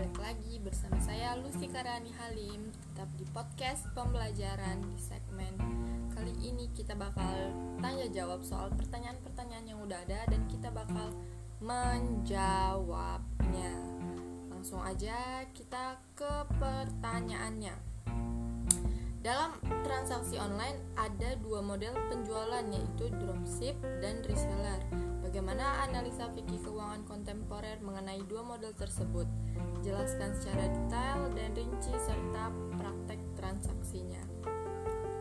balik 0.00 0.32
lagi 0.32 0.56
bersama 0.64 0.96
saya 1.04 1.36
Lucy 1.44 1.68
Karani 1.68 2.08
Halim 2.16 2.72
Tetap 2.72 3.04
di 3.20 3.28
podcast 3.36 3.84
pembelajaran 3.92 4.80
di 4.80 4.96
segmen. 4.96 5.52
Kali 6.16 6.32
ini 6.40 6.72
kita 6.72 6.96
bakal 6.96 7.52
tanya 7.84 8.08
jawab 8.08 8.40
soal 8.40 8.72
pertanyaan-pertanyaan 8.80 9.68
yang 9.68 9.76
udah 9.84 10.00
ada 10.08 10.24
Dan 10.32 10.48
kita 10.48 10.72
bakal 10.72 11.12
menjawabnya. 11.60 12.32
Langsung 14.48 14.80
aja 14.80 15.44
kita 15.52 16.00
ke 16.16 16.48
pertanyaannya. 16.56 17.76
Dalam 19.20 19.60
transaksi 19.84 20.40
online 20.40 20.80
ada 20.96 21.36
dua 21.44 21.60
model 21.60 21.92
penjualan 22.08 22.64
yaitu 22.72 23.12
dropship 23.20 23.76
dan 24.00 24.24
reseller. 24.24 24.80
Bagaimana 25.30 25.86
analisa 25.86 26.26
fikih 26.34 26.58
keuangan 26.58 27.06
kontemporer 27.06 27.78
mengenai 27.86 28.18
dua 28.26 28.42
model 28.42 28.74
tersebut? 28.74 29.30
Jelaskan 29.78 30.34
secara 30.34 30.66
detail 30.66 31.30
dan 31.38 31.54
rinci 31.54 31.94
serta 32.02 32.50
praktek 32.74 33.22
transaksinya. 33.38 34.18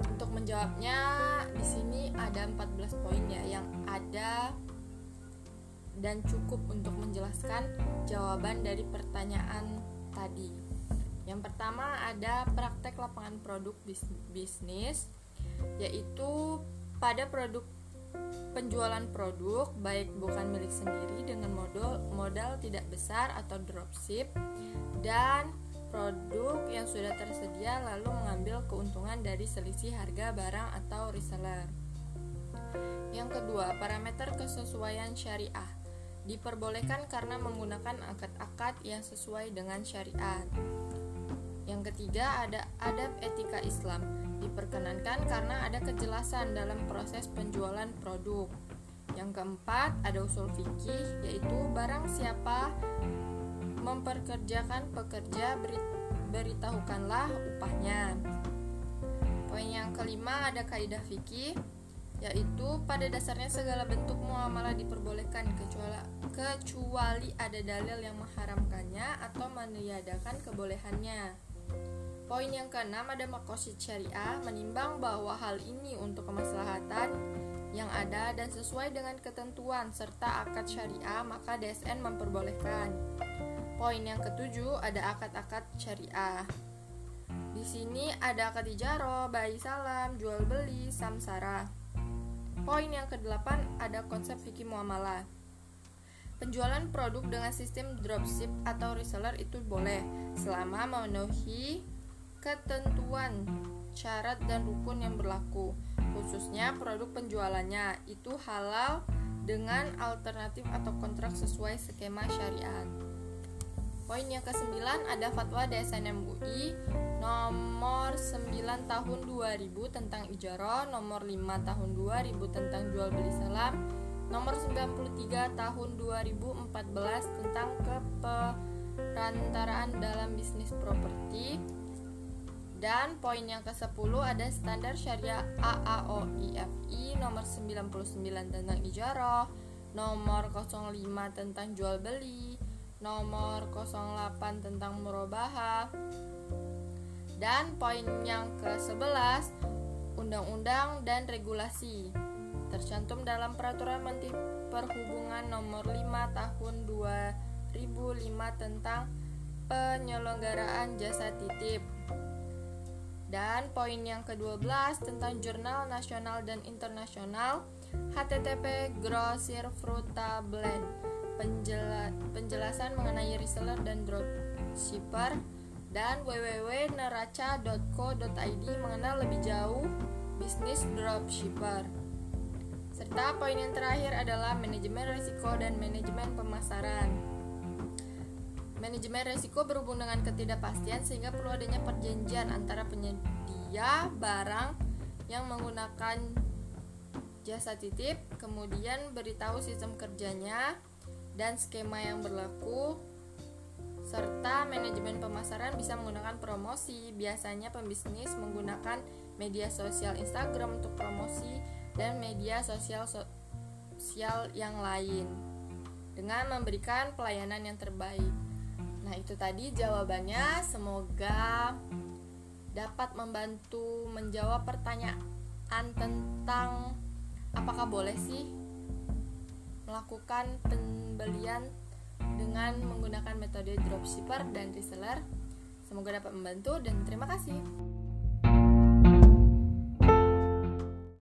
Untuk 0.10 0.34
menjawabnya, 0.34 0.98
di 1.54 1.62
sini 1.62 2.02
ada 2.18 2.42
14 2.42 3.06
poin 3.06 3.22
ya 3.30 3.62
yang 3.62 3.70
ada 3.86 4.50
dan 6.02 6.26
cukup 6.26 6.58
untuk 6.74 6.98
menjelaskan 6.98 7.70
jawaban 8.10 8.66
dari 8.66 8.82
pertanyaan 8.90 9.78
tadi. 10.10 10.50
Yang 11.30 11.54
pertama 11.54 11.86
ada 12.10 12.50
praktek 12.58 12.98
lapangan 12.98 13.38
produk 13.46 13.78
bisnis 14.34 15.06
yaitu 15.78 16.58
pada 16.98 17.30
produk 17.30 17.62
penjualan 18.54 19.06
produk 19.14 19.72
baik 19.80 20.10
bukan 20.18 20.52
milik 20.52 20.74
sendiri 20.74 21.22
dengan 21.24 21.54
modal 21.54 22.02
modal 22.12 22.58
tidak 22.60 22.84
besar 22.90 23.32
atau 23.38 23.62
dropship 23.62 24.28
dan 25.06 25.54
produk 25.90 26.62
yang 26.70 26.86
sudah 26.86 27.14
tersedia 27.18 27.82
lalu 27.82 28.10
mengambil 28.14 28.62
keuntungan 28.70 29.22
dari 29.26 29.50
selisih 29.50 29.98
harga 29.98 30.34
barang 30.38 30.70
atau 30.86 31.10
reseller. 31.10 31.66
Yang 33.10 33.42
kedua, 33.42 33.74
parameter 33.82 34.30
kesesuaian 34.38 35.18
syariah 35.18 35.72
diperbolehkan 36.30 37.10
karena 37.10 37.42
menggunakan 37.42 37.98
akad-akad 38.14 38.78
yang 38.86 39.02
sesuai 39.02 39.50
dengan 39.50 39.82
syariat. 39.82 40.46
Yang 41.66 41.90
ketiga, 41.90 42.46
ada 42.46 42.70
adab 42.78 43.18
etika 43.26 43.58
Islam 43.66 44.19
diperkenankan 44.40 45.28
karena 45.28 45.68
ada 45.68 45.84
kejelasan 45.84 46.56
dalam 46.56 46.80
proses 46.88 47.28
penjualan 47.32 47.88
produk. 48.02 48.48
Yang 49.14 49.42
keempat, 49.42 50.00
ada 50.06 50.24
usul 50.24 50.48
fikih 50.56 51.24
yaitu 51.28 51.58
barang 51.76 52.08
siapa 52.08 52.72
memperkerjakan 53.84 54.92
pekerja 54.92 55.60
beri, 55.60 55.80
beritahukanlah 56.32 57.28
upahnya. 57.56 58.16
Poin 59.50 59.66
yang 59.66 59.92
kelima 59.92 60.52
ada 60.54 60.62
kaidah 60.64 61.02
fikih 61.10 61.58
yaitu 62.20 62.68
pada 62.84 63.08
dasarnya 63.08 63.48
segala 63.48 63.88
bentuk 63.88 64.20
muamalah 64.20 64.76
diperbolehkan 64.76 65.48
kecuali 65.56 66.00
kecuali 66.36 67.32
ada 67.40 67.60
dalil 67.64 68.00
yang 68.04 68.16
mengharamkannya 68.20 69.08
atau 69.32 69.48
meniadakan 69.52 70.36
kebolehannya. 70.44 71.49
Poin 72.30 72.46
yang 72.54 72.70
keenam 72.70 73.10
ada 73.10 73.26
makosid 73.26 73.82
syariah 73.82 74.38
menimbang 74.46 75.02
bahwa 75.02 75.34
hal 75.34 75.58
ini 75.66 75.98
untuk 75.98 76.30
kemaslahatan 76.30 77.10
yang 77.74 77.90
ada 77.90 78.38
dan 78.38 78.54
sesuai 78.54 78.94
dengan 78.94 79.18
ketentuan 79.18 79.90
serta 79.90 80.46
akad 80.46 80.70
syariah 80.70 81.26
maka 81.26 81.58
DSN 81.58 81.98
memperbolehkan. 81.98 82.94
Poin 83.82 84.06
yang 84.06 84.22
ketujuh 84.22 84.78
ada 84.78 85.18
akad-akad 85.18 85.66
syariah. 85.82 86.46
Di 87.50 87.66
sini 87.66 88.14
ada 88.22 88.54
akad 88.54 88.70
ijaro, 88.70 89.34
bayi 89.34 89.58
salam, 89.58 90.22
jual 90.22 90.46
beli, 90.46 90.94
samsara. 90.94 91.66
Poin 92.62 92.94
yang 92.94 93.10
kedelapan 93.10 93.66
ada 93.82 94.06
konsep 94.06 94.38
fikih 94.38 94.70
muamalah. 94.70 95.26
Penjualan 96.38 96.94
produk 96.94 97.26
dengan 97.26 97.50
sistem 97.50 97.98
dropship 97.98 98.54
atau 98.70 98.94
reseller 98.94 99.34
itu 99.42 99.66
boleh 99.66 100.06
selama 100.38 100.86
memenuhi 100.86 101.98
ketentuan, 102.40 103.44
syarat 103.92 104.40
dan 104.48 104.64
rukun 104.64 105.04
yang 105.04 105.20
berlaku, 105.20 105.76
khususnya 106.16 106.72
produk 106.80 107.12
penjualannya 107.12 108.00
itu 108.08 108.32
halal 108.48 109.04
dengan 109.44 109.92
alternatif 110.00 110.64
atau 110.72 110.96
kontrak 111.00 111.36
sesuai 111.36 111.76
skema 111.80 112.24
syariat. 112.32 112.88
Poin 114.10 114.26
yang 114.26 114.42
ke-9 114.42 114.82
ada 115.06 115.30
fatwa 115.30 115.70
DSN 115.70 116.10
MUI 116.18 116.74
nomor 117.22 118.18
9 118.18 118.90
tahun 118.90 119.20
2000 119.22 119.70
tentang 119.94 120.26
ijarah, 120.34 120.90
nomor 120.90 121.22
5 121.22 121.38
tahun 121.68 121.90
2000 121.94 122.42
tentang 122.50 122.90
jual 122.90 123.14
beli 123.14 123.30
salam, 123.38 123.78
nomor 124.34 124.58
93 124.58 125.54
tahun 125.54 125.90
2014 126.02 127.38
tentang 127.38 127.70
keperantaraan 127.86 129.94
dalam 130.02 130.34
bisnis 130.34 130.74
properti, 130.82 131.62
dan 132.80 133.20
poin 133.20 133.44
yang 133.44 133.60
ke-10 133.68 134.12
ada 134.24 134.48
standar 134.48 134.96
syariah 134.96 135.44
AAOIFI 135.60 137.20
nomor 137.20 137.44
99 137.44 138.56
tentang 138.56 138.80
ijarah, 138.88 139.52
nomor 139.92 140.48
05 140.56 140.96
tentang 141.36 141.76
jual 141.76 142.00
beli, 142.00 142.56
nomor 143.04 143.68
08 143.76 144.64
tentang 144.64 145.04
murabahah. 145.04 145.92
Dan 147.36 147.76
poin 147.76 148.04
yang 148.24 148.48
ke-11 148.64 149.52
undang-undang 150.16 151.04
dan 151.04 151.28
regulasi 151.28 152.12
tercantum 152.72 153.28
dalam 153.28 153.60
peraturan 153.60 154.04
Menteri 154.04 154.32
Perhubungan 154.72 155.52
nomor 155.52 155.84
5 155.84 156.06
tahun 156.32 156.76
2005 156.88 157.76
tentang 158.56 159.12
penyelenggaraan 159.68 160.96
jasa 160.96 161.36
titip. 161.36 161.99
Dan 163.30 163.70
poin 163.78 164.02
yang 164.02 164.26
ke-12 164.26 164.66
tentang 165.06 165.38
jurnal 165.38 165.86
nasional 165.86 166.42
dan 166.42 166.66
internasional 166.66 167.62
HTTP 168.18 168.90
Grossier 169.06 169.70
Fruta 169.78 170.42
Blend. 170.42 170.82
Penjela 171.38 172.10
penjelasan 172.34 172.98
mengenai 172.98 173.38
reseller 173.38 173.78
dan 173.86 174.02
dropshipper 174.04 175.38
dan 175.94 176.26
www.neraca.co.id 176.26 178.66
mengenal 178.82 179.22
lebih 179.22 179.40
jauh 179.46 179.86
bisnis 180.42 180.90
dropshipper. 180.98 181.86
Serta 182.92 183.32
poin 183.38 183.56
yang 183.56 183.72
terakhir 183.72 184.12
adalah 184.12 184.58
manajemen 184.58 185.16
risiko 185.16 185.56
dan 185.56 185.80
manajemen 185.80 186.28
pemasaran 186.36 187.29
Manajemen 188.80 189.28
resiko 189.28 189.68
berhubung 189.68 190.00
dengan 190.00 190.24
ketidakpastian 190.24 191.04
sehingga 191.04 191.36
perlu 191.36 191.52
adanya 191.52 191.84
perjanjian 191.84 192.48
antara 192.48 192.88
penyedia 192.88 194.08
barang 194.16 194.80
yang 195.28 195.46
menggunakan 195.52 196.18
jasa 197.44 197.76
titip, 197.76 198.18
kemudian 198.40 199.12
beritahu 199.12 199.60
sistem 199.60 200.00
kerjanya 200.00 200.80
dan 201.36 201.60
skema 201.60 202.00
yang 202.04 202.24
berlaku 202.24 203.00
serta 204.10 204.66
manajemen 204.66 205.22
pemasaran 205.22 205.78
bisa 205.78 205.94
menggunakan 206.00 206.40
promosi. 206.42 207.12
Biasanya 207.14 207.70
pembisnis 207.70 208.32
menggunakan 208.40 209.04
media 209.38 209.70
sosial 209.70 210.18
Instagram 210.18 210.82
untuk 210.82 210.96
promosi 210.98 211.62
dan 212.00 212.18
media 212.18 212.64
sosial 212.66 213.06
sosial 213.06 214.50
yang 214.56 214.80
lain 214.80 215.28
dengan 216.18 216.48
memberikan 216.52 217.14
pelayanan 217.16 217.64
yang 217.64 217.78
terbaik. 217.78 218.49
Nah, 219.10 219.18
itu 219.18 219.34
tadi 219.34 219.74
jawabannya. 219.74 220.62
Semoga 220.62 221.74
dapat 222.78 223.10
membantu 223.18 224.06
menjawab 224.14 224.70
pertanyaan 224.70 225.18
tentang 225.98 226.94
apakah 227.58 227.90
boleh 227.90 228.14
sih 228.14 228.46
melakukan 229.90 230.46
pembelian 230.62 231.66
dengan 232.38 232.78
menggunakan 232.86 233.34
metode 233.42 233.74
dropshipper 233.90 234.46
dan 234.54 234.70
reseller. 234.78 235.26
Semoga 235.90 236.22
dapat 236.22 236.30
membantu 236.38 236.78
dan 236.78 237.02
terima 237.02 237.26
kasih. 237.26 237.58